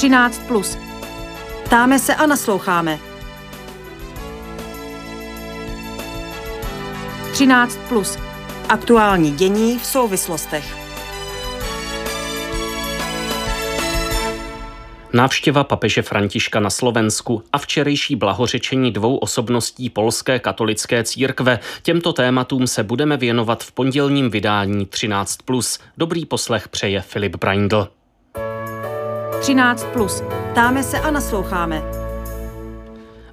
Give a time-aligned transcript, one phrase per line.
[0.00, 0.42] 13.
[0.48, 0.78] Plus.
[1.64, 2.98] Ptáme se a nasloucháme.
[7.32, 7.78] 13.
[7.88, 8.18] Plus.
[8.68, 10.76] Aktuální dění v souvislostech.
[15.12, 21.58] Návštěva papeže Františka na Slovensku a včerejší blahořečení dvou osobností polské katolické církve.
[21.82, 25.80] Těmto tématům se budeme věnovat v pondělním vydání 13+.
[25.96, 27.88] Dobrý poslech přeje Filip Braindl.
[29.40, 29.86] 13.
[29.92, 30.22] Plus.
[30.52, 31.82] Ptáme se a nasloucháme.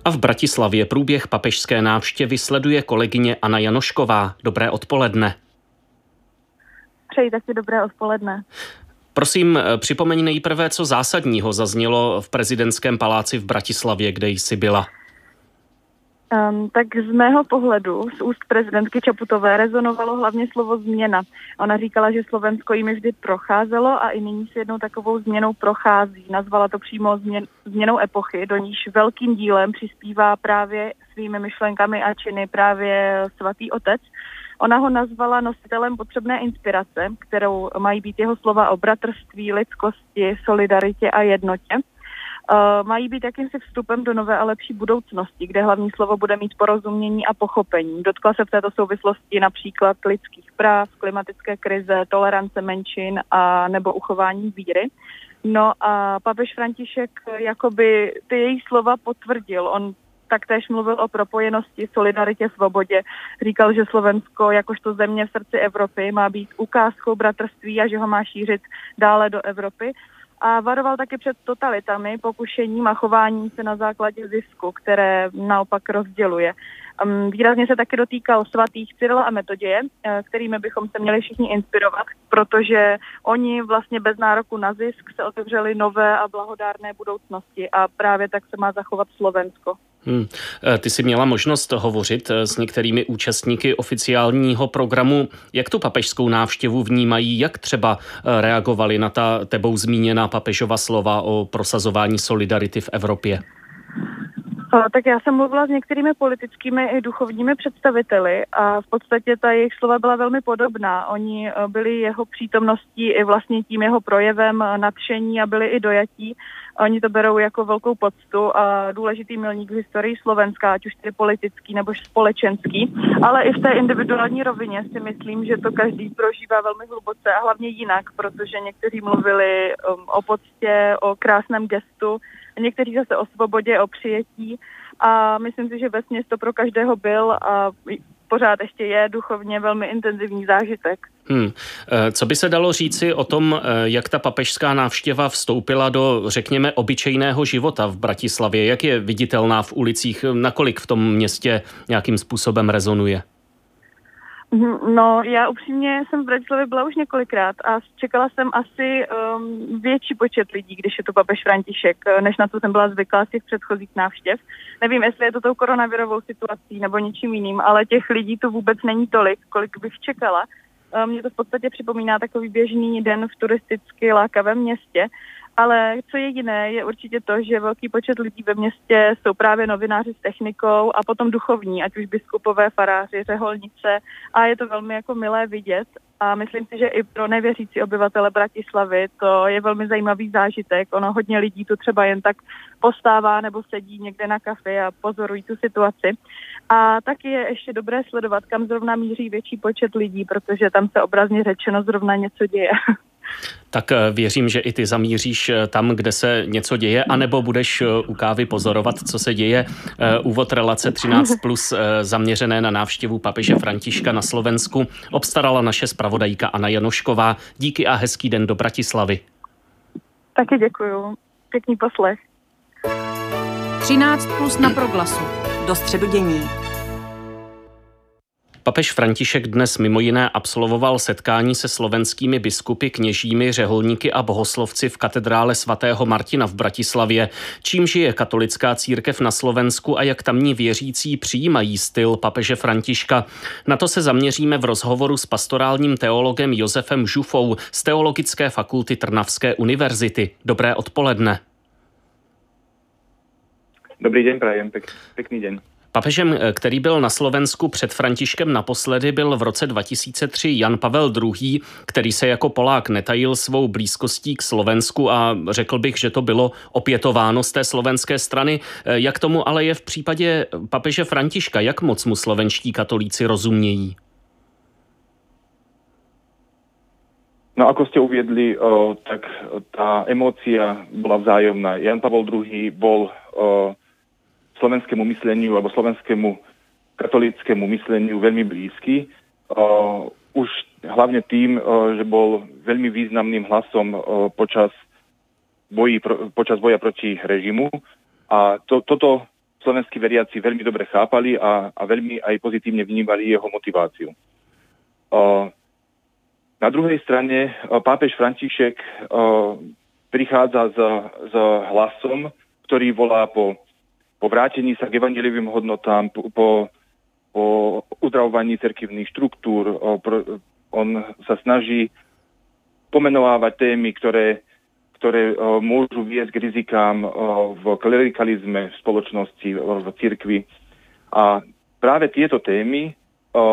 [0.05, 4.35] A v Bratislavě průběh papežské návštěvy sleduje kolegyně Anna Janošková.
[4.43, 5.35] Dobré odpoledne.
[7.09, 8.43] Přeji taky dobré odpoledne.
[9.13, 14.87] Prosím, eh, připomeň nejprve, co zásadního zaznělo v prezidentském paláci v Bratislavě, kde jsi byla.
[16.33, 21.21] Um, tak z mého pohledu, z úst prezidentky Čaputové, rezonovalo hlavně slovo změna.
[21.59, 26.25] Ona říkala, že Slovensko jimi vždy procházelo a i nyní se jednou takovou změnou prochází.
[26.29, 32.13] Nazvala to přímo změn, změnou epochy, do níž velkým dílem přispívá právě svými myšlenkami a
[32.13, 34.01] činy právě svatý otec.
[34.59, 41.11] Ona ho nazvala nositelem potřebné inspirace, kterou mají být jeho slova o bratrství, lidskosti, solidaritě
[41.11, 41.75] a jednotě.
[42.51, 46.55] Uh, mají být jakýmsi vstupem do nové a lepší budoucnosti, kde hlavní slovo bude mít
[46.57, 48.03] porozumění a pochopení.
[48.03, 54.53] Dotkla se v této souvislosti například lidských práv, klimatické krize, tolerance menšin a nebo uchování
[54.55, 54.89] víry.
[55.43, 59.67] No a papež František jakoby ty její slova potvrdil.
[59.67, 59.93] On
[60.29, 63.01] taktéž mluvil o propojenosti, solidaritě, svobodě.
[63.41, 68.07] Říkal, že Slovensko jakožto země v srdci Evropy má být ukázkou bratrství a že ho
[68.07, 68.61] má šířit
[68.97, 69.93] dále do Evropy.
[70.41, 76.53] A varoval také před totalitami, pokušením a chováním se na základě zisku, které naopak rozděluje.
[77.29, 82.07] Výrazně se taky dotýkal svatých Cyrila a Metoděje, eh, kterými bychom se měli všichni inspirovat,
[82.29, 88.29] protože oni vlastně bez nároku na zisk se otevřeli nové a blahodárné budoucnosti a právě
[88.29, 89.73] tak se má zachovat Slovensko.
[90.05, 90.27] Hmm.
[90.63, 95.29] Eh, ty jsi měla možnost hovořit eh, s některými účastníky oficiálního programu.
[95.53, 97.97] Jak tu papežskou návštěvu vnímají, jak třeba
[98.41, 103.43] reagovali na ta tebou zmíněná papežova slova o prosazování solidarity v Evropě?
[104.71, 109.73] Tak já jsem mluvila s některými politickými i duchovními představiteli a v podstatě ta jejich
[109.73, 111.07] slova byla velmi podobná.
[111.07, 115.79] Oni eh, byli jeho přítomností i vlastně tím jeho projevem eh, nadšení a byli i
[115.79, 116.35] dojatí.
[116.79, 121.11] Oni to berou jako velkou poctu a důležitý milník v historii Slovenska, ať už tedy
[121.11, 126.61] politický nebo společenský, ale i v té individuální rovině si myslím, že to každý prožívá
[126.61, 129.73] velmi hluboce a hlavně jinak, protože někteří mluvili
[130.07, 132.17] o poctě, o krásném gestu,
[132.59, 134.59] někteří zase o svobodě, o přijetí
[134.99, 137.71] a myslím si, že ve to pro každého byl a
[138.27, 141.07] pořád ještě je duchovně velmi intenzivní zážitek.
[141.29, 141.51] Hmm.
[141.91, 146.23] Eh, co by se dalo říci o tom, eh, jak ta papežská návštěva vstoupila do,
[146.27, 148.65] řekněme, obyčejného života v Bratislavě?
[148.65, 150.25] Jak je viditelná v ulicích?
[150.33, 153.23] Nakolik v tom městě nějakým způsobem rezonuje?
[154.51, 159.81] Mhm, no, já upřímně jsem v Bratislavě byla už několikrát a čekala jsem asi um,
[159.81, 163.25] větší počet lidí, když je to papež František, eh, než na co jsem byla zvyklá
[163.25, 164.39] z těch předchozích návštěv.
[164.81, 168.77] Nevím, jestli je to tou koronavirovou situací nebo něčím jiným, ale těch lidí tu vůbec
[168.83, 170.43] není tolik, kolik bych čekala.
[171.03, 175.07] Um, Mně to v podstatě připomíná takový běžný den v turisticky lákavém městě
[175.57, 179.67] ale co je jiné, je určitě to, že velký počet lidí ve městě jsou právě
[179.67, 183.99] novináři s technikou a potom duchovní, ať už biskupové, faráři, řeholnice
[184.33, 185.87] a je to velmi jako milé vidět
[186.19, 190.95] a myslím si, že i pro nevěřící obyvatele Bratislavy to je velmi zajímavý zážitek.
[190.95, 192.37] Ono hodně lidí tu třeba jen tak
[192.79, 196.17] postává nebo sedí někde na kafe a pozorují tu situaci.
[196.69, 201.01] A taky je ještě dobré sledovat, kam zrovna míří větší počet lidí, protože tam se
[201.01, 202.69] obrazně řečeno zrovna něco děje.
[203.69, 207.81] Tak eh, věřím, že i ty zamíříš eh, tam, kde se něco děje, anebo budeš
[207.81, 209.65] eh, u kávy pozorovat, co se děje.
[210.23, 216.67] Úvod relace 13 plus zaměřené na návštěvu papeže Františka na Slovensku obstarala naše zpravodajka Anna
[216.67, 217.37] Janošková.
[217.57, 219.19] Díky a hezký den do Bratislavy.
[220.33, 221.15] Taky děkuju.
[221.49, 222.19] Pěkný poslech.
[223.79, 225.21] 13 plus na proglasu.
[225.67, 226.66] Do středu dění.
[228.67, 234.97] Papež František dnes mimo jiné absolvoval setkání se slovenskými biskupy, kněžími, řeholníky a bohoslovci v
[234.97, 237.29] katedrále svatého Martina v Bratislavě.
[237.63, 243.25] Čím žije katolická církev na Slovensku a jak tamní věřící přijímají styl papeže Františka?
[243.67, 249.55] Na to se zaměříme v rozhovoru s pastorálním teologem Josefem Žufou z Teologické fakulty Trnavské
[249.55, 250.29] univerzity.
[250.45, 251.39] Dobré odpoledne.
[254.01, 255.61] Dobrý den, prajem, pek, pekný den.
[255.97, 261.13] Papežem, eh, který byl na Slovensku před Františkem naposledy, byl v roce 2003 Jan Pavel
[261.23, 266.21] II., který se jako Polák netajil svou blízkostí k Slovensku a řekl bych, že to
[266.21, 268.59] bylo opětováno z té slovenské strany.
[268.85, 271.59] Eh, jak tomu ale je v případě papeže Františka?
[271.59, 273.95] Jak moc mu slovenští katolíci rozumějí?
[277.57, 279.25] No ako ste uviedli, o, tak
[279.73, 281.81] tá emócia bola vzájomná.
[281.81, 283.73] Jan Pavel II bol o,
[284.59, 286.37] slovenskému mysleniu alebo slovenskému
[286.97, 289.09] katolickému mysleniu veľmi blízky.
[289.53, 290.49] O, už
[290.83, 294.01] hlavne tým, o, že bol veľmi významným hlasom o,
[294.33, 294.73] počas,
[295.69, 297.69] boji, pro, počas boja proti režimu.
[298.27, 299.23] A to, toto
[299.63, 304.11] slovenskí veriaci veľmi dobre chápali a, a veľmi aj pozitívne vnímali jeho motiváciu.
[306.57, 308.79] Na druhej strane pápež František
[310.11, 310.77] prichádza s,
[311.31, 311.33] s
[311.71, 312.31] hlasom,
[312.67, 313.55] ktorý volá po,
[314.17, 316.47] po vrátení sa k evangelivým hodnotám, po, po,
[318.01, 319.77] uzdravovaní cerkivných štruktúr.
[320.73, 320.87] On
[321.29, 321.93] sa snaží
[322.89, 324.41] pomenovávať témy, ktoré,
[324.97, 327.05] ktoré môžu viesť k rizikám
[327.61, 330.39] v klerikalizme v spoločnosti, v cirkvi.
[331.13, 331.45] A
[331.77, 332.97] práve tieto témy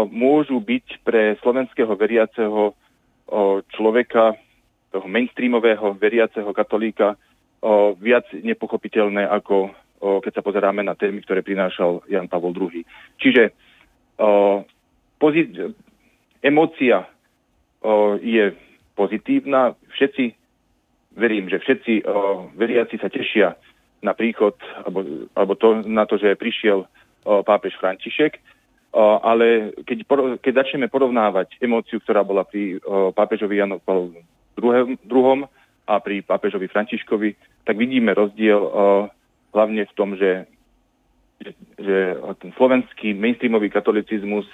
[0.09, 2.73] môžu byť pre slovenského veriaceho
[3.77, 4.33] človeka,
[4.95, 7.21] toho mainstreamového veriaceho katolíka,
[8.01, 9.75] viac nepochopiteľné ako
[10.05, 12.85] keď sa pozeráme na témy, ktoré prinášal Jan Pavol II.
[13.17, 13.57] Čiže
[15.17, 15.75] pozit-
[16.45, 17.09] emócia
[18.21, 18.45] je
[18.93, 19.73] pozitívna.
[19.97, 20.25] Všetci,
[21.17, 22.05] verím, že všetci
[22.53, 23.57] veriaci sa tešia
[24.05, 24.55] na príchod,
[24.85, 26.85] alebo, alebo to, na to, že prišiel
[27.25, 28.37] pápež František
[29.23, 30.07] ale keď,
[30.39, 32.79] keď začneme porovnávať emóciu, ktorá bola pri
[33.11, 35.51] pápežovi Janu II
[35.85, 37.35] a pri pápežovi Františkovi,
[37.67, 38.63] tak vidíme rozdiel
[39.55, 40.51] hlavne v tom, že,
[41.41, 41.99] že, že
[42.43, 44.45] ten slovenský mainstreamový katolicizmus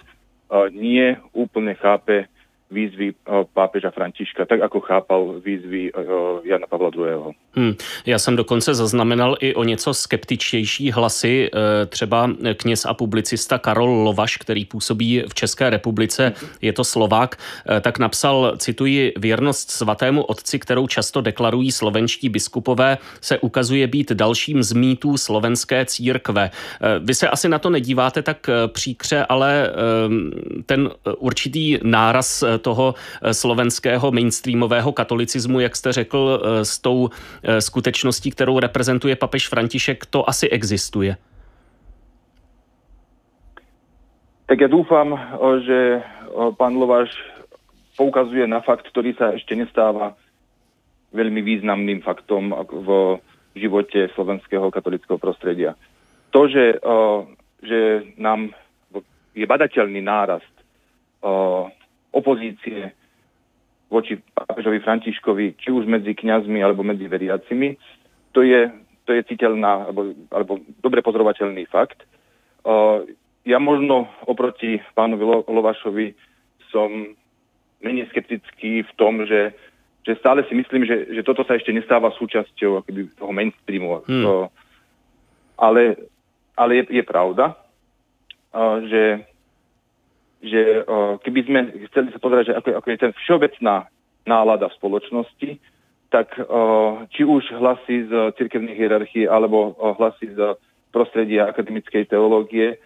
[0.71, 2.29] nie úplne chápe
[2.71, 3.13] výzvy
[3.55, 5.91] pápeža Františka, tak ako chápal výzvy
[6.45, 7.35] Jana Pavla II.
[7.55, 7.75] Hmm.
[8.07, 11.51] Já jsem dokonce zaznamenal i o něco skeptičtější hlasy.
[11.89, 16.33] Třeba kněz a publicista Karol Lovaš, který působí v České republice,
[16.63, 17.37] je to Slovák,
[17.81, 24.63] tak napsal, cituji, věrnost svatému otci, kterou často deklarují slovenští biskupové, se ukazuje být dalším
[24.63, 26.51] z mýtů slovenské církve.
[27.01, 29.71] Vy se asi na to nedíváte tak příkře, ale
[30.67, 32.95] ten určitý náraz toho
[33.33, 37.11] slovenského mainstreamového katolicismu, jak jste řekl, s tou
[37.43, 41.17] Eh, skutečností, kterou reprezentuje papež František, to asi existuje?
[44.47, 45.15] Tak ja dúfam,
[45.63, 46.03] že
[46.59, 47.15] pán Lováš
[47.95, 50.19] poukazuje na fakt, ktorý sa ešte nestáva
[51.15, 52.89] veľmi významným faktom v
[53.55, 55.79] živote slovenského katolického prostredia.
[56.35, 56.83] To, že,
[57.63, 58.51] že nám
[59.39, 60.55] je badateľný nárast
[62.11, 62.93] opozície
[63.91, 67.75] voči pápežovi Františkovi, či už medzi kňazmi alebo medzi veriacimi,
[68.31, 68.71] to je,
[69.03, 72.07] to je citeľná alebo, alebo dobre pozorovateľný fakt.
[72.63, 73.03] Uh,
[73.43, 76.15] ja možno oproti pánovi Lo- Lovašovi
[76.71, 77.19] som
[77.83, 79.51] menej skeptický v tom, že,
[80.07, 84.07] že stále si myslím, že, že toto sa ešte nestáva súčasťou akoby, toho mainstreamu.
[84.07, 84.23] Hmm.
[84.23, 84.47] Uh,
[85.59, 85.99] ale
[86.55, 89.25] ale je, je pravda, uh, že
[90.41, 90.85] že
[91.21, 91.61] keby sme
[91.93, 93.75] chceli sa pozerať, že ako, ako je ten všeobecná
[94.25, 95.51] nálada v spoločnosti,
[96.11, 96.33] tak
[97.15, 100.59] či už hlasy z cirkevných hierarchii alebo hlasy z
[100.91, 102.81] prostredia akademickej teológie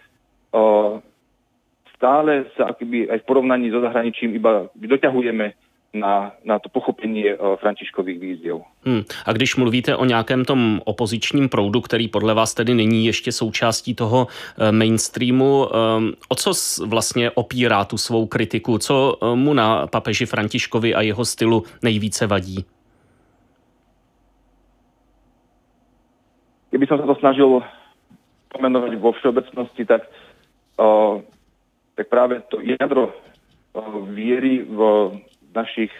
[1.95, 5.55] stále sa akoby aj v porovnaní so zahraničím iba doťahujeme
[5.93, 8.57] na, na to pochopení eh, Františkových výziev.
[8.85, 9.01] Hmm.
[9.25, 13.95] A když mluvíte o nějakém tom opozičním proudu, který podle vás tedy není ještě součástí
[13.95, 15.77] toho eh, mainstreamu, eh,
[16.29, 16.51] o co
[16.85, 18.77] vlastně opírá tu svou kritiku?
[18.77, 22.65] Co mu na papeži Františkovi a jeho stylu nejvíce vadí?
[26.75, 27.63] Kdyby som sa to snažil
[28.51, 30.11] pomenovať vo všeobecnosti, tak,
[30.75, 31.23] uh,
[31.95, 34.79] tak práve to uh, viery v
[35.55, 35.93] našich,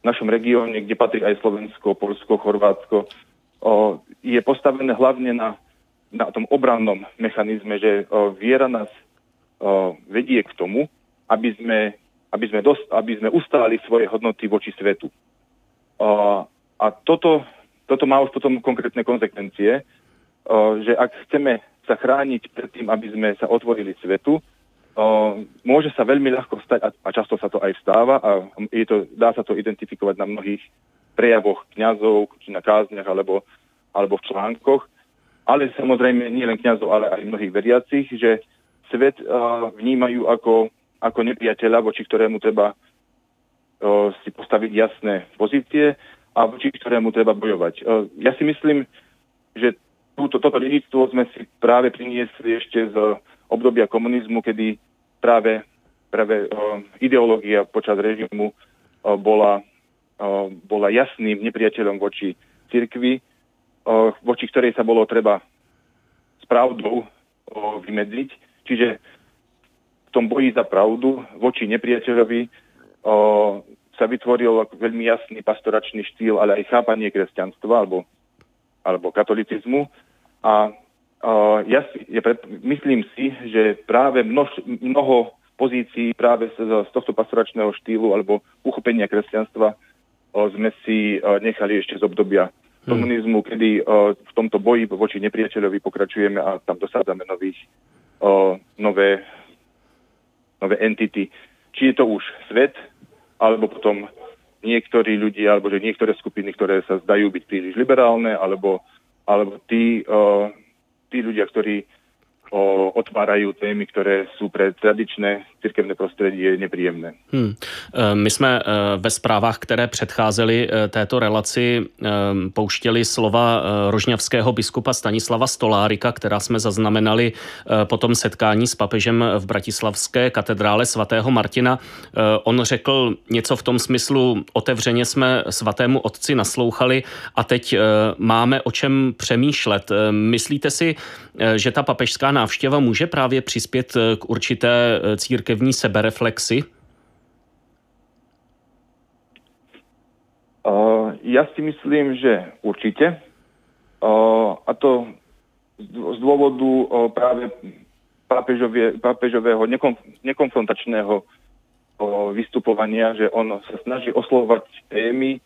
[0.00, 3.10] v našom regióne, kde patrí aj Slovensko, Polsko, Chorvátsko,
[3.64, 5.58] o, je postavené hlavne na,
[6.14, 8.88] na tom obrannom mechanizme, že o, viera nás
[9.58, 10.86] o, vedie k tomu,
[11.26, 11.96] aby sme,
[12.30, 15.10] aby, sme dost, aby sme ustáli svoje hodnoty voči svetu.
[15.98, 16.08] O,
[16.78, 17.42] a toto,
[17.88, 19.82] toto má už potom konkrétne konsekvencie,
[20.44, 24.40] o, že ak chceme sa chrániť pred tým, aby sme sa otvorili svetu,
[25.66, 28.96] môže sa veľmi ľahko stať, a, a často sa to aj stáva, a je to,
[29.18, 30.62] dá sa to identifikovať na mnohých
[31.18, 33.42] prejavoch kňazov, či na kázniach, alebo,
[33.90, 34.86] alebo v článkoch,
[35.46, 38.42] ale samozrejme nie len kňazov, ale aj mnohých veriacich, že
[38.90, 40.70] svet uh, vnímajú ako,
[41.02, 45.98] ako nepriateľa, voči ktorému treba uh, si postaviť jasné pozície
[46.34, 47.74] a voči ktorému treba bojovať.
[47.82, 48.86] Uh, ja si myslím,
[49.58, 49.74] že
[50.14, 52.96] túto, toto dedictvo sme si práve priniesli ešte z
[53.50, 54.78] obdobia komunizmu, kedy
[55.24, 55.64] práve,
[56.12, 56.52] práve
[57.00, 58.52] ideológia počas režimu
[59.00, 59.64] bola,
[60.68, 62.36] bola jasným nepriateľom voči
[62.68, 63.24] cirkvi,
[64.20, 65.40] voči ktorej sa bolo treba
[66.40, 67.08] s pravdou
[67.88, 68.28] vymedziť.
[68.68, 68.88] Čiže
[70.04, 72.40] v tom boji za pravdu voči nepriateľovi
[73.94, 78.04] sa vytvoril veľmi jasný pastoračný štýl, ale aj chápanie kresťanstva alebo,
[78.84, 79.88] alebo katolicizmu.
[80.44, 80.72] A
[81.64, 87.16] ja si, ja pred, myslím si, že práve množ, mnoho pozícií práve z, z tohto
[87.16, 89.78] pastoračného štýlu alebo uchopenia kresťanstva
[90.34, 92.50] sme si nechali ešte z obdobia
[92.84, 93.00] Hmm.
[93.00, 97.56] komunizmu, kedy uh, v tomto boji voči nepriateľovi pokračujeme a tam dosádzame nových,
[98.20, 99.24] uh, nové,
[100.60, 101.32] nové entity.
[101.72, 102.20] Či je to už
[102.52, 102.76] svet,
[103.40, 104.04] alebo potom
[104.60, 108.84] niektorí ľudia, alebo že niektoré skupiny, ktoré sa zdajú byť príliš liberálne, alebo,
[109.24, 110.52] alebo tí, uh,
[111.14, 111.86] tí ľudia, ktorí
[112.50, 117.12] o, otvárají témy, které jsou pro tradičné církevné prostředí nepříjemné.
[117.32, 117.54] Hmm.
[117.94, 118.62] E, my jsme e,
[118.96, 121.86] ve zprávách, které předcházely e, této relaci,
[122.52, 127.32] pouštěli slova rožňavského biskupa Stanislava Stolárika, která jsme zaznamenali
[127.84, 131.78] po tom setkání s papežem v bratislavské katedrále svatého Martina.
[132.44, 137.02] On řekl něco v tom smyslu, otevřeně jsme svatému otci naslouchali
[137.36, 137.76] a teď
[138.18, 139.92] máme o čem přemýšlet.
[140.10, 140.96] Myslíte si,
[141.56, 145.16] že ta papežská návštěva může právě přispět eh, k určité eh,
[145.54, 146.62] církevní sebereflexi?
[150.66, 153.22] Uh, ja si myslím, že určite.
[154.02, 155.06] Uh, a to
[155.78, 157.54] z dôvodu uh, práve
[158.26, 159.94] pápežovie, pápežového nekom,
[160.26, 161.22] nekonfrontačného
[162.34, 165.38] vystupovania, že on sa snaží oslovať témy,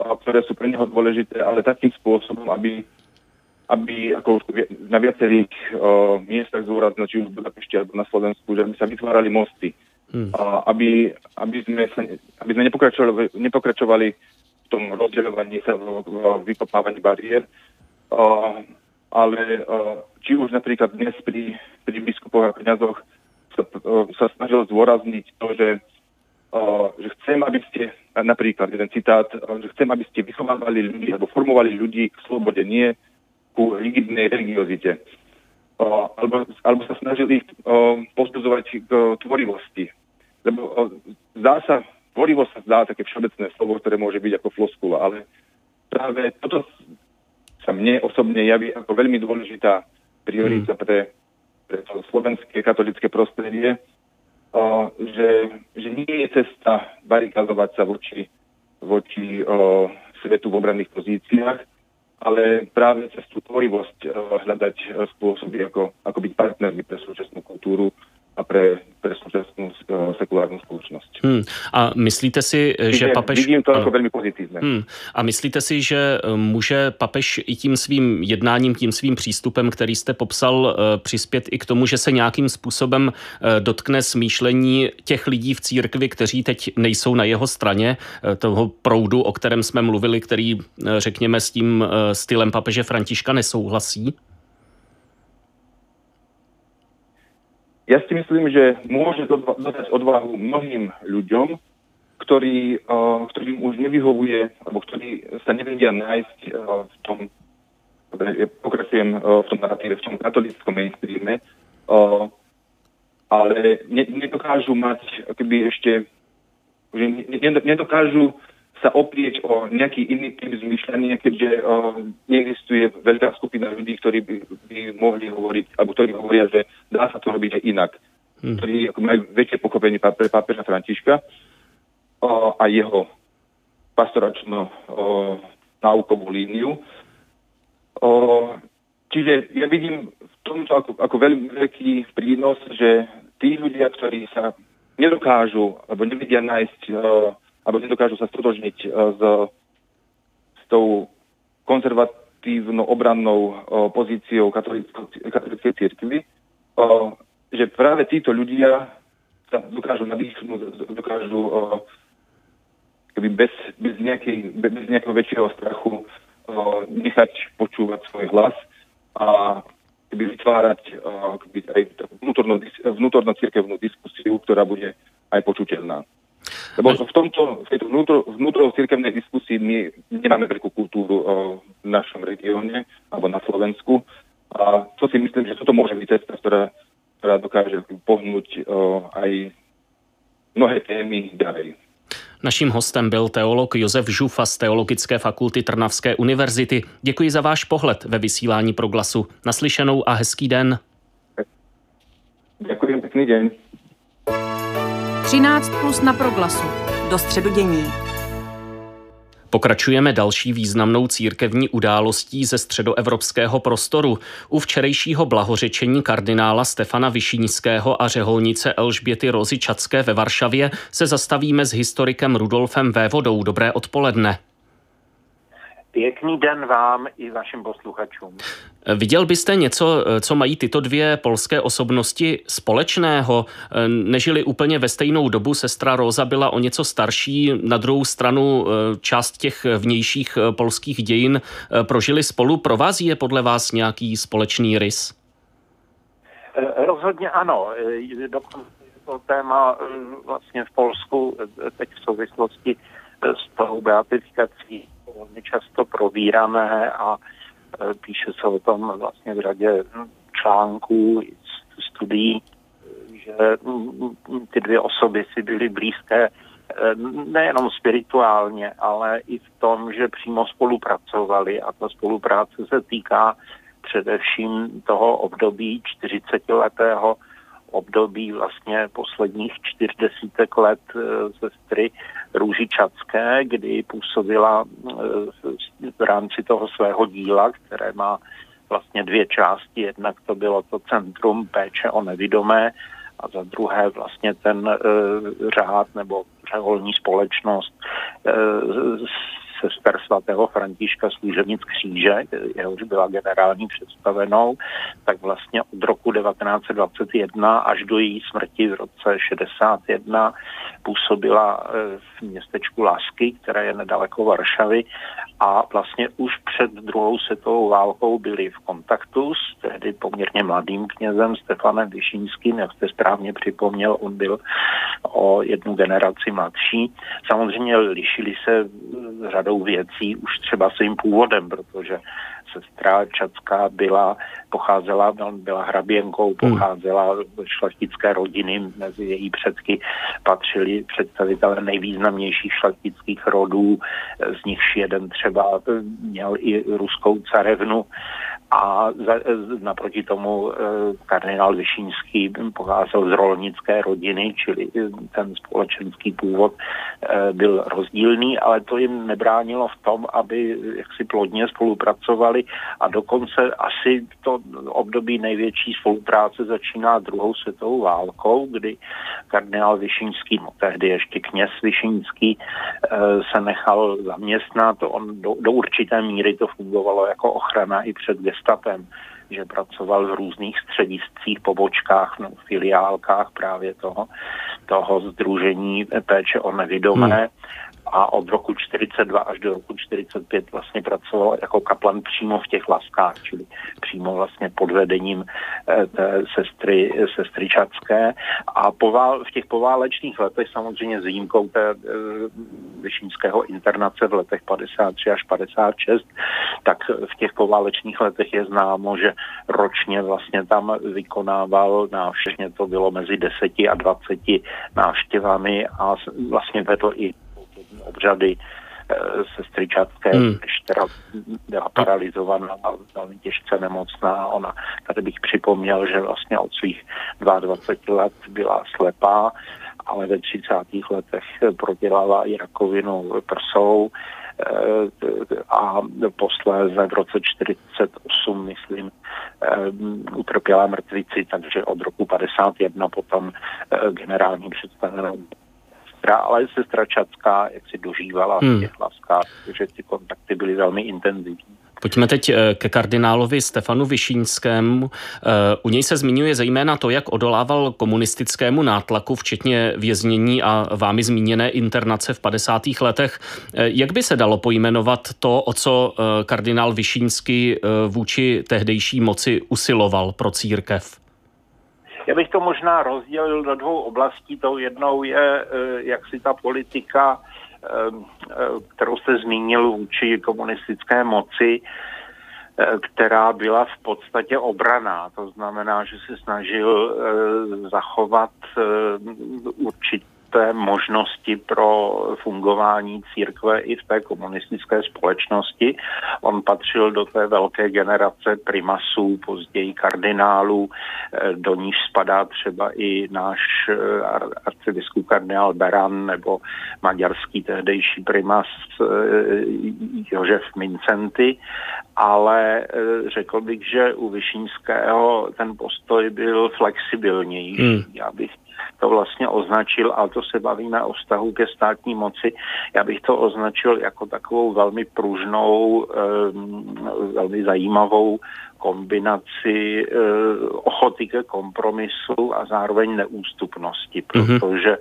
[0.00, 2.88] ktoré sú pre neho dôležité, ale takým spôsobom, aby
[3.70, 4.42] aby ako
[4.90, 8.90] na viacerých uh, miestach zúraznil, či už v Budapešti alebo na Slovensku, že by sa
[8.90, 9.70] vytvárali mosty.
[10.10, 10.34] Hmm.
[10.34, 12.02] Uh, aby, aby, sme sa,
[12.42, 16.14] aby sme nepokračovali, nepokračovali v tom rozdeľovaní sa, v, v
[16.50, 17.46] vykopávaní bariér,
[18.10, 18.58] uh,
[19.14, 21.54] ale uh, či už napríklad dnes pri,
[21.86, 22.98] pri biskupoch a kniazoch
[23.54, 25.68] sa, uh, sa snažil zdôrazniť to, že,
[26.58, 31.30] uh, že chcem, aby ste, napríklad jeden citát, že chcem, aby ste vychovávali ľudí alebo
[31.30, 32.98] formovali ľudí k slobode, nie
[33.60, 35.04] ku rigidnej religiozite.
[35.76, 37.48] O, alebo, alebo sa snažili ich
[38.16, 38.90] pozbudzovať k
[39.20, 39.92] tvorivosti.
[40.48, 40.80] Lebo o,
[41.36, 41.84] zdá sa,
[42.16, 45.28] tvorivosť sa zdá také všeobecné slovo, ktoré môže byť ako floskula, ale
[45.92, 46.64] práve toto
[47.60, 49.84] sa mne osobne javí ako veľmi dôležitá
[50.24, 50.80] priorita hmm.
[50.80, 51.12] pre,
[51.68, 53.76] pre to slovenské katolické prostredie,
[54.56, 55.28] o, že,
[55.76, 58.24] že nie je cesta barikazovať sa voči,
[58.80, 59.88] voči o,
[60.24, 61.69] svetu v obranných pozíciách,
[62.20, 67.40] ale práve cez tú tvorivosť eh, hľadať eh, spôsoby, ako, ako byť partnermi pre súčasnú
[67.40, 67.88] kultúru
[68.36, 71.12] a pre, pre súčasnú uh, sekulárnu spoločnosť.
[71.24, 71.42] Hmm.
[71.72, 73.38] A myslíte si, že papež...
[73.42, 74.60] Vidím to ako velmi pozitivné.
[74.60, 74.82] Hmm.
[75.14, 80.12] A myslíte si, že může papež i tím svým jednáním, tím svým přístupem, který jste
[80.14, 83.12] popsal, přispět i k tomu, že se nějakým způsobem
[83.58, 87.96] dotkne smýšlení těch lidí v církvi, kteří teď nejsou na jeho straně,
[88.38, 90.58] toho proudu, o kterém jsme mluvili, který,
[90.98, 94.14] řekněme, s tím stylem papeže Františka nesouhlasí?
[97.90, 101.58] Ja si myslím, že môže dodať odvahu mnohým ľuďom,
[102.22, 107.18] ktorí, uh, ktorým už nevyhovuje, alebo ktorí sa nevedia nájsť uh, v tom,
[108.14, 111.38] ja pokračujem v tom narratíve, v tom katolickom mainstreame,
[113.30, 116.10] ale ne, nedokážu mať keby ešte,
[116.90, 117.04] že
[117.62, 118.34] nedokážu
[118.80, 122.00] sa oprieť o nejaký iný typ zmyšľania, keďže uh,
[122.32, 124.36] neexistuje veľká skupina ľudí, ktorí by,
[124.72, 127.92] by mohli hovoriť, alebo ktorí hovoria, že dá sa to robiť aj inak.
[128.40, 128.56] Hmm.
[128.56, 133.04] Ktorí majú väčšie pochopenie pre pápeža Františka uh, a jeho
[133.92, 135.36] pastoračno uh,
[135.84, 136.80] náukovú líniu.
[138.00, 138.56] Uh,
[139.12, 143.04] čiže ja vidím v tomto ako, ako veľmi veľký prínos, že
[143.36, 144.56] tí ľudia, ktorí sa
[144.96, 149.20] nedokážu alebo nevedia nájsť uh, alebo nedokážu sa stotožniť e, s,
[150.56, 151.08] s tou
[151.68, 153.54] konzervatívnou obrannou e,
[153.92, 156.26] pozíciou katolíckej církvy, e,
[157.52, 158.88] že práve títo ľudia
[159.50, 161.50] sa dokážu nadýchnúť, dokážu
[163.18, 163.50] keby bez,
[163.82, 166.06] bez, nejakej, bez nejakého väčšieho strachu
[166.86, 168.54] nechať počúvať svoj hlas
[169.18, 169.58] a
[170.14, 170.82] keby vytvárať
[171.42, 171.82] keby aj
[172.22, 172.62] vnútorno,
[172.94, 174.94] vnútorno cirkevnú diskusiu, ktorá bude
[175.34, 176.06] aj počuteľná.
[176.80, 181.24] Lebo v tomto, v tejto vnútro, vnútro cirkevnej diskusii my nemáme veľkú kultúru uh,
[181.84, 184.00] v našom regióne alebo na Slovensku.
[184.56, 186.62] A to si myslím, že toto môže byť cesta, ktorá,
[187.20, 189.52] ktorá dokáže pohnúť uh, aj
[190.56, 191.76] mnohé témy ďalej.
[192.42, 196.82] Naším hostem byl teolog Josef Žufa z Teologické fakulty Trnavské univerzity.
[197.02, 199.26] Děkuji za váš pohled ve vysílání proglasu.
[199.46, 200.78] Naslyšenou a hezký den.
[202.58, 203.50] Děkuji, pěkný den.
[205.30, 206.64] 13 plus na proglasu.
[207.10, 207.84] Do středu dění.
[209.50, 214.18] Pokračujeme další významnou církevní událostí ze středoevropského prostoru.
[214.48, 221.66] U včerejšího blahořečení kardinála Stefana Vyšínského a řeholnice Elžběty Rozy Čacké ve Varšavě se zastavíme
[221.66, 223.42] s historikem Rudolfem Vévodou.
[223.42, 224.38] Dobré odpoledne.
[225.92, 228.36] Pěkný den vám i vašim posluchačům.
[228.96, 233.46] Viděl byste něco, co mají tyto dvě polské osobnosti společného?
[233.86, 238.66] Nežili úplně ve stejnou dobu, sestra Roza byla o něco starší, na druhou stranu
[239.00, 241.40] část těch vnějších polských dějin
[241.82, 242.56] prožili spolu.
[242.56, 245.14] Provází je podle vás nějaký společný rys?
[246.86, 247.68] Rozhodně ano.
[248.28, 248.70] Dokonce
[249.06, 249.78] to téma
[250.26, 251.36] vlastně v Polsku
[251.78, 252.76] teď v souvislosti
[253.22, 254.88] s tou beatifikací
[255.20, 257.16] velmi často probírané a
[258.00, 259.84] píše se o tom vlastně v řadě
[260.32, 261.22] článků,
[261.94, 262.42] studií,
[263.12, 263.34] že
[264.50, 266.28] ty dvě osoby si byly blízké
[267.26, 271.62] nejenom spirituálně, ale i v tom, že přímo spolupracovali.
[271.62, 273.36] A ta spolupráce se týká
[273.82, 277.16] především toho období 40-letého
[277.70, 280.80] období vlastně posledních čtyř desítek let
[281.38, 281.90] sestry
[282.34, 284.64] Růži Čacké, kdy působila
[285.98, 288.18] v rámci toho svého díla, které má
[288.70, 289.80] vlastně dvě části.
[289.80, 292.70] Jednak to bylo to Centrum péče o nevidomé
[293.20, 294.78] a za druhé vlastně ten e,
[295.58, 296.22] řád nebo
[296.54, 297.74] řeholní společnost
[298.26, 298.32] e,
[299.60, 302.14] sester svatého Františka služebnic kříže,
[302.56, 304.56] jehož byla generální představenou,
[305.04, 310.34] tak vlastně od roku 1921 až do její smrti v roce 61
[310.82, 311.66] působila
[311.98, 314.84] v městečku Lasky, které je nedaleko Varšavy
[315.40, 321.36] a vlastně už před druhou světovou válkou byli v kontaktu s tehdy poměrně mladým knězem
[321.36, 324.38] Stefanem Vyšínským, jak jste správně připomněl, on byl
[325.02, 326.94] o jednu generaci mladší.
[327.30, 328.68] Samozřejmě lišili se
[329.30, 331.98] řadou věcí už třeba svým původem, protože
[332.52, 334.16] sestra Čacká byla,
[334.50, 339.80] pocházela, byla hraběnkou, pocházela ze šlachtické rodiny, mezi její předky
[340.22, 343.78] patřili představitelé nejvýznamnějších šlachtických rodů,
[344.40, 345.60] z nichž jeden třeba
[346.00, 347.84] měl i ruskou carevnu.
[348.50, 349.14] A za,
[349.62, 350.52] naproti tomu
[351.06, 354.68] kardinál Vyšínský pocházel z rolnické rodiny, čili
[355.14, 356.52] ten společenský původ
[357.32, 362.29] byl rozdílný, ale to jim nebránilo v tom, aby jaksi plodně spolupracovali
[362.80, 368.76] a dokonce asi to období největší spolupráce začíná druhou světovou válkou, kdy
[369.28, 372.38] kardinál Vyšínský, no tehdy ještě kněz Vyšínský,
[373.34, 374.76] se nechal zaměstnat.
[374.82, 378.86] On do, do určité míry to fungovalo jako ochrana i před gestapem
[379.30, 384.08] že pracoval v různých střediscích, pobočkách, no, filiálkách právě toho,
[384.66, 387.16] toho združení péče o nevidomé.
[387.16, 387.28] Hmm
[387.92, 392.68] a od roku 42 až do roku 45 vlastně pracoval jako kaplan přímo v těch
[392.68, 393.46] laskách, čili
[393.80, 395.24] přímo vlastně pod vedením
[395.96, 398.12] té sestry, sestry Čacké.
[398.54, 401.74] A povál, v těch poválečných letech samozřejmě s výjimkou té e,
[402.80, 406.06] vyšínského internace v letech 53 až 56,
[406.62, 409.12] tak v těch poválečných letech je známo, že
[409.48, 413.34] ročně vlastně tam vykonával návštěvně to bylo mezi 10
[413.70, 414.18] a 20
[414.76, 415.94] návštěvami a
[416.30, 417.14] vlastně vedl i
[417.82, 418.36] obřady
[419.36, 420.34] sestry Čatské, hmm.
[420.34, 420.86] když teda
[421.48, 424.26] byla paralizovaná a velmi těžce nemocná.
[424.26, 424.54] Ona,
[424.86, 426.86] tady bych připomněl, že vlastně od svých
[427.20, 429.32] 22 let byla slepá,
[429.86, 430.54] ale ve 30.
[430.90, 431.24] letech
[431.56, 433.90] prodělala i rakovinu prsou
[435.48, 435.80] a
[436.16, 438.90] posléze v roce 48, myslím,
[440.16, 443.32] utrpěla mrtvici, takže od roku 51 potom
[443.90, 445.18] generální představenou
[446.00, 448.56] sestra, ale sestra Čacká, jak si dožívala hmm.
[448.56, 449.24] v těch laskách,
[449.58, 451.56] že ty kontakty byly velmi intenzivní.
[451.80, 454.90] Pojďme teď eh, ke kardinálovi Stefanu Vyšínskému.
[454.92, 455.28] Eh,
[455.62, 461.50] u něj se zmiňuje zejména to, jak odolával komunistickému nátlaku, včetně věznění a vámi zmíněné
[461.50, 462.62] internace v 50.
[462.80, 463.18] letech.
[463.54, 465.94] Eh, jak by se dalo pojmenovat to, o co
[466.26, 467.56] kardinál Vyšínský
[467.88, 471.00] vůči tehdejší moci usiloval pro církev?
[472.10, 474.36] Já bych to možná rozdělil do dvou oblastí.
[474.36, 475.46] Tou jednou je,
[475.78, 477.22] jak si ta politika
[477.62, 478.34] Ehm, eh,
[478.68, 481.60] kterou jste zmínil vůči komunistické moci,
[482.58, 485.10] eh, která byla v podstatě obraná.
[485.14, 488.30] To znamená, že se snažil eh, zachovat
[489.56, 495.76] určitě té možnosti pro fungování církve i v té komunistické společnosti.
[496.20, 500.70] On patřil do té velké generace primasů, později kardinálů,
[501.12, 503.38] eh, do níž spadá třeba i náš
[503.68, 503.76] eh,
[504.46, 506.38] arcibiskup kardinál Beran nebo
[506.82, 508.46] maďarský tehdejší primas
[508.80, 508.86] eh,
[510.12, 511.38] Jožef Mincenty,
[511.96, 512.66] ale
[513.14, 517.62] řekl bych, že u Vyšínského ten postoj byl flexibilnější.
[517.62, 517.82] Hmm.
[517.94, 518.30] Já bych
[518.80, 522.32] to vlastně označil, ale to se bavíme o vztahu ke státní moci,
[522.76, 525.86] já bych to označil jako takovou velmi pružnou,
[527.14, 528.18] velmi zajímavou
[528.60, 529.96] kombinaci eh,
[530.62, 534.38] ochoty ke kompromisu a zároveň neústupnosti, mhm.
[534.38, 534.76] protože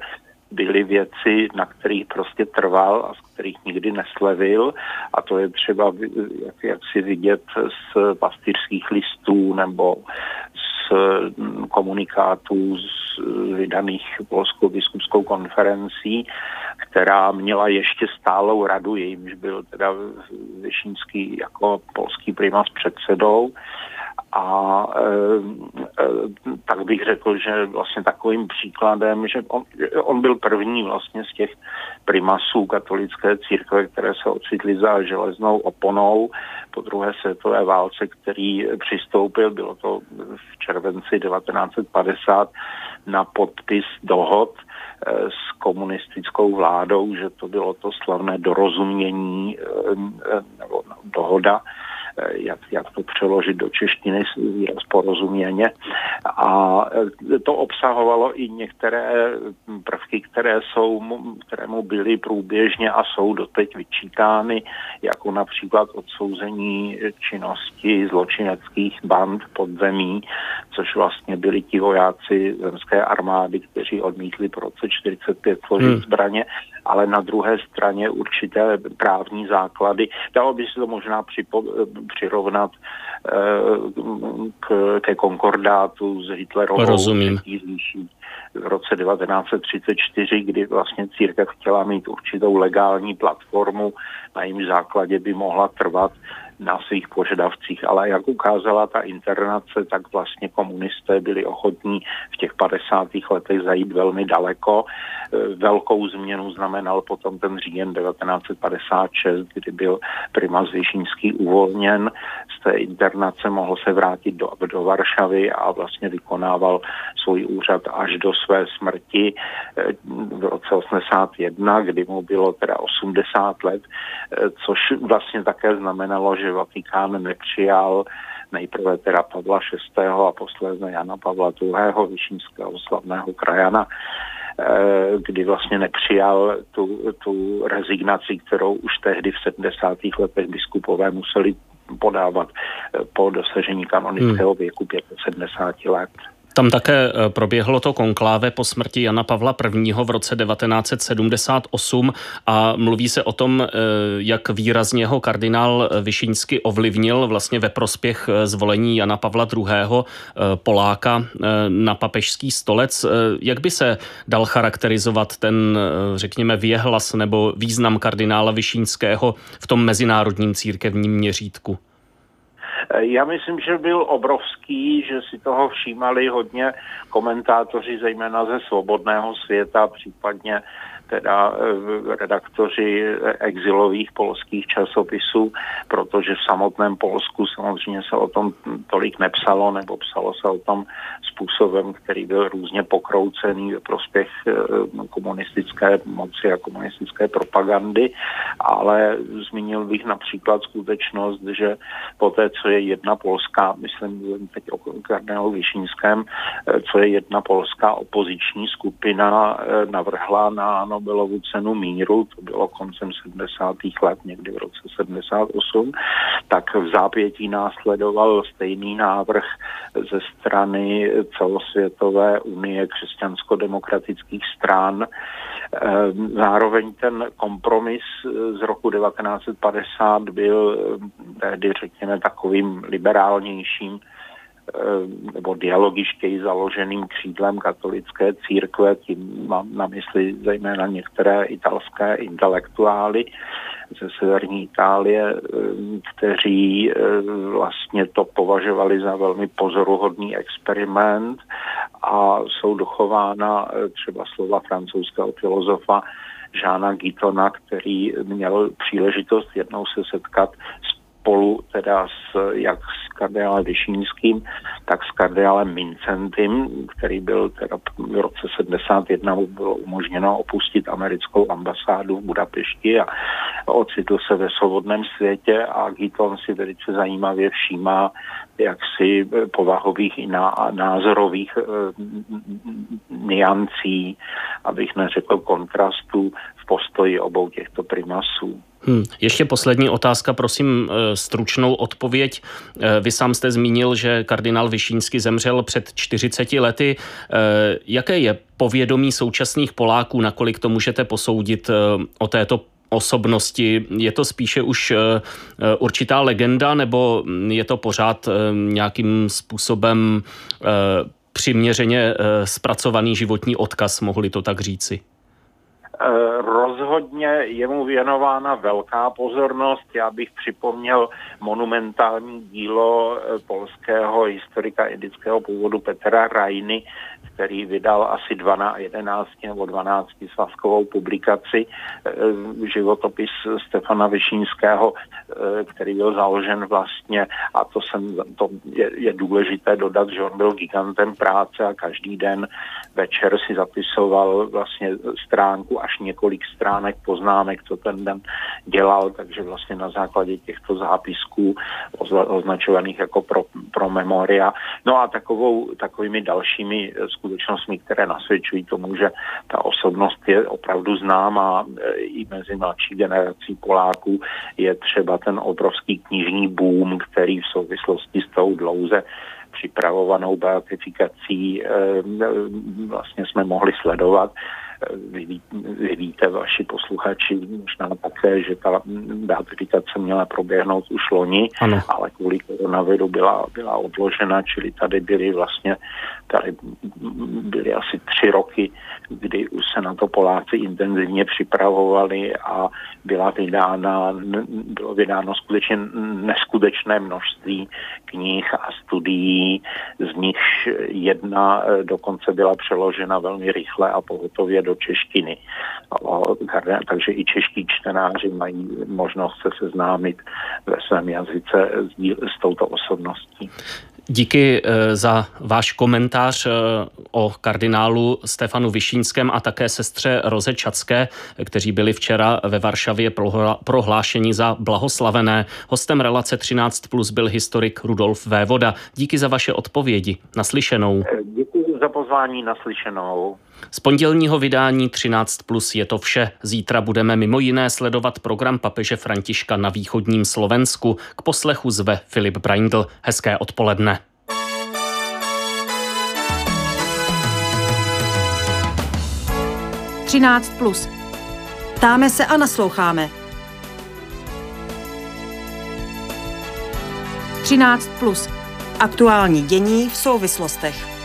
[0.52, 4.74] byly věci, na kterých prostě trval a z kterých nikdy neslevil.
[5.14, 5.94] A to je třeba
[6.46, 9.96] jak, jak si vidět z pastýřských listů nebo
[10.54, 10.94] z
[11.38, 13.00] mm, komunikátů z
[13.54, 16.28] vydaných Polskou biskupskou konferencí,
[16.78, 19.94] která měla ještě stálou radu, jejímž byl teda
[20.62, 23.52] Vyšínský jako polský primas předsedou
[24.32, 25.02] a e,
[26.04, 26.08] e,
[26.66, 29.64] tak bych řekl, že vlastně takovým příkladem, že on,
[30.04, 31.50] on byl první vlastně z těch
[32.06, 36.30] primasů katolické církve, které se ocitly za železnou oponou
[36.72, 40.00] po druhé světové válce, který přistoupil, bylo to
[40.36, 42.50] v červenci 1950,
[43.08, 50.42] na podpis dohod e, s komunistickou vládou, že to bylo to slavné dorozumění e, e,
[50.60, 51.62] nebo dohoda
[52.32, 55.72] jak, jak to přeložit do češtiny výraz porozuměně.
[56.38, 59.34] A eh, to obsahovalo i některé
[59.84, 61.04] prvky, které, jsou,
[61.48, 64.64] které mu byly průběžně a jsou doteď vyčítány,
[65.02, 70.22] jako například odsouzení činnosti zločineckých band podzemí,
[70.76, 76.02] což vlastně byli ti vojáci zemské armády, kteří odmítli po roce 45 složit hmm.
[76.02, 76.46] zbraně,
[76.86, 80.10] ale na druhé straně určité právní základy.
[80.34, 81.64] Dalo by se to možná připo,
[82.16, 83.32] přirovnat eh,
[84.60, 87.38] k, ke konkordátu s Hitlerovou Rozumím.
[88.54, 93.94] v roce 1934, kdy vlastně církev chtěla mít určitou legální platformu,
[94.36, 96.12] na jejím základě by mohla trvat
[96.60, 102.00] na svých požadavcích, ale jak ukázala ta internace, tak vlastně komunisté byli ochotní
[102.34, 103.08] v těch 50.
[103.32, 104.86] letech zajít velmi daleko.
[104.86, 110.00] E, velkou změnu znamenal potom ten říjen 1956, kdy byl
[110.32, 112.12] primas Vyšínský uvolněn.
[112.60, 116.82] Z té internace mohl se vrátit do, do Varšavy a vlastně vykonával
[117.24, 119.34] svůj úřad až do své smrti e,
[120.38, 126.49] v roce 81, kdy mu bylo teda 80 let, e, což vlastně také znamenalo, že
[126.52, 128.06] Vatikán nepřijal
[128.52, 129.60] nejprve teda Pavla
[129.98, 130.06] VI.
[130.06, 131.74] a posléze Jana Pavla II.
[132.10, 133.88] vyšínského slavného krajana,
[134.60, 134.66] eh,
[135.26, 139.98] kdy vlastně nepřijal tu, tu rezignaci, kterou už tehdy v 70.
[140.20, 141.56] letech biskupové museli
[142.00, 144.60] podávat eh, po dosažení kanonického hmm.
[144.60, 144.88] věku
[145.24, 146.10] 75 let.
[146.60, 149.94] Tam také eh, proběhlo to konkláve po smrti Jana Pavla I.
[149.94, 152.14] v roce 1978
[152.48, 153.68] a mluví se o tom, eh,
[154.18, 160.04] jak výrazně ho kardinál Vyšínsky ovlivnil vlastně ve prospěch eh, zvolení Jana Pavla II.
[160.56, 161.26] Poláka
[161.68, 163.06] na papežský stolec.
[163.42, 165.80] Jak by se dal charakterizovat ten,
[166.16, 171.80] řekněme, věhlas nebo význam kardinála Vyšínského v tom mezinárodním církevním měřítku?
[173.00, 176.74] Já myslím, že byl obrovský, že si toho všímali hodně
[177.10, 180.62] komentátoři, zejména ze svobodného světa, případně
[181.10, 183.06] teda eh, redaktoři
[183.40, 185.54] exilových polských časopisů,
[185.88, 188.54] protože v samotném Polsku samozřejmě se o tom
[188.90, 190.86] tolik nepsalo, nebo psalo se o tom
[191.32, 194.54] způsobem, který byl různě pokroucený ve prospěch eh,
[195.10, 198.14] komunistické moci a komunistické propagandy,
[198.60, 199.18] ale
[199.50, 201.78] zmínil bych například skutečnost, že
[202.18, 206.24] po té, co je jedna polská, myslím teď o kardinálu Vyšínském,
[206.68, 209.60] eh, co je jedna polská opoziční skupina
[209.92, 213.76] navrhla na Nobelovu cenu míru, to bylo koncem 70.
[214.04, 215.92] let, někdy v roce 78,
[216.48, 219.44] tak v zápětí následoval stejný návrh
[220.12, 225.08] ze strany celosvětové unie křesťansko-demokratických stran.
[225.74, 228.02] Ehm, zároveň ten kompromis
[228.60, 230.78] z roku 1950 byl
[231.40, 234.00] tehdy, řekněme, takovým liberálnějším
[235.34, 243.26] nebo dialogištěji založeným křídlem katolické církve, tím mám na mysli zejména některé italské intelektuály
[244.02, 245.40] ze severní Itálie, eh,
[246.16, 251.40] kteří eh, vlastně to považovali za velmi pozoruhodný experiment
[252.02, 256.02] a jsou dochována třeba slova francouzského filozofa
[256.62, 260.50] Žána Gitona, který měl příležitost jednou se setkat
[260.90, 262.80] s spolu teda s, jak
[263.20, 264.44] kardinálem Vyšínským,
[264.86, 272.18] tak s kardinálem Mincentym, který byl teda v roce 71 bylo umožněno opustit americkou ambasádu
[272.18, 273.06] v Budapešti a
[273.68, 278.12] ocitl se ve svobodném světě a Giton si velice zajímavě všímá
[278.58, 280.28] jaksi povahových i
[280.72, 281.62] názorových e,
[283.10, 284.18] niancí,
[284.64, 288.64] abych neřekl kontrastů v postoji obou těchto primasů.
[288.82, 289.04] Hmm.
[289.22, 292.42] Ještě poslední otázka, prosím, eh, stručnou odpověď.
[292.80, 296.96] Eh, vy sám jste zmínil, že kardinál Vyšínský zemřel před 40 lety.
[296.96, 301.70] Eh, jaké je povědomí současných Poláků, nakolik to můžete posoudit
[302.20, 303.86] o této osobnosti?
[303.98, 304.94] Je to spíše už
[305.80, 310.24] určitá legenda, nebo je to pořád nějakým způsobem
[311.34, 312.14] přiměřeně
[312.44, 315.00] zpracovaný životní odkaz, mohli to tak říci?
[316.02, 319.96] Eh, rozhodně je mu věnována velká pozornost.
[319.96, 321.10] Já bych připomněl
[321.40, 326.84] monumentální dílo eh, polského historika indického původu Petra Rajny,
[327.34, 332.12] který vydal asi 12, 11 nebo 12 svazkovou publikaci eh,
[332.74, 333.30] životopis
[333.68, 334.94] Stefana Vyšínského,
[335.66, 340.52] který byl založen vlastně, a to, jsem, to je, je důležité dodat, že on byl
[340.52, 342.48] gigantem práce a každý den
[342.96, 344.92] večer si zapisoval vlastně
[345.26, 348.22] stránku až několik stránek poznámek, co ten den
[348.66, 351.56] dělal, takže vlastně na základě těchto zápisků
[352.10, 354.54] označovaných jako pro, pro memoria.
[354.86, 359.10] No a takovou, takovými dalšími skutečnostmi, které nasvědčují tomu, že
[359.48, 364.20] ta osobnost je opravdu známá e, i mezi mladší generací Poláků,
[364.58, 369.04] je třeba ten obrovský knižní boom, který v souvislosti s tou dlouze
[369.52, 371.70] připravovanou beatifikací e,
[372.88, 374.32] vlastně jsme mohli sledovat
[375.12, 378.82] vy, vy víte, vaši posluchači, možná také, že ta
[379.14, 381.82] beatifikace měla proběhnout už loni, ano.
[381.88, 385.76] ale kvůli koronaviru byla, byla odložena, čili tady byly vlastně
[386.32, 386.56] tady
[387.42, 388.72] byly asi tři roky,
[389.10, 392.68] kdy už se na to Poláci intenzivně připravovali a
[393.06, 394.14] byla vydána,
[394.50, 395.78] bylo vydáno skutečně
[396.14, 397.70] neskutečné množství
[398.06, 399.62] knih a studií,
[400.00, 400.38] z nich
[400.88, 405.38] jedna dokonce byla přeložena velmi rychle a pohotově do češtiny.
[406.90, 410.18] Takže i čeští čtenáři mají možnost se seznámit
[410.66, 411.94] ve svém jazyce s,
[412.34, 413.50] s touto osobností.
[414.12, 416.50] Díky eh, za váš komentář eh,
[417.12, 421.08] o kardinálu Stefanu Vyšínském a také sestře Roze Čacké,
[421.46, 423.12] kteří byli včera ve Varšavě
[423.64, 425.46] prohlášeni za blahoslavené.
[425.70, 428.74] Hostem relace 13 plus byl historik Rudolf Vévoda.
[428.96, 430.18] Díky za vaše odpovědi.
[430.38, 431.04] Naslyšenou.
[431.24, 431.69] Děkuji za
[432.10, 433.38] pozvání naslyšenou.
[433.72, 436.32] Z pondělního vydání 13 plus je to vše.
[436.44, 440.98] Zítra budeme mimo jiné sledovat program papeže Františka na východním Slovensku.
[441.16, 442.88] K poslechu zve Filip Braindl.
[443.02, 444.00] Hezké odpoledne.
[450.06, 450.90] Třináct plus.
[451.76, 453.10] Ptáme se a nasloucháme.
[457.44, 458.30] 13 plus.
[458.80, 460.99] Aktuální dění v souvislostech.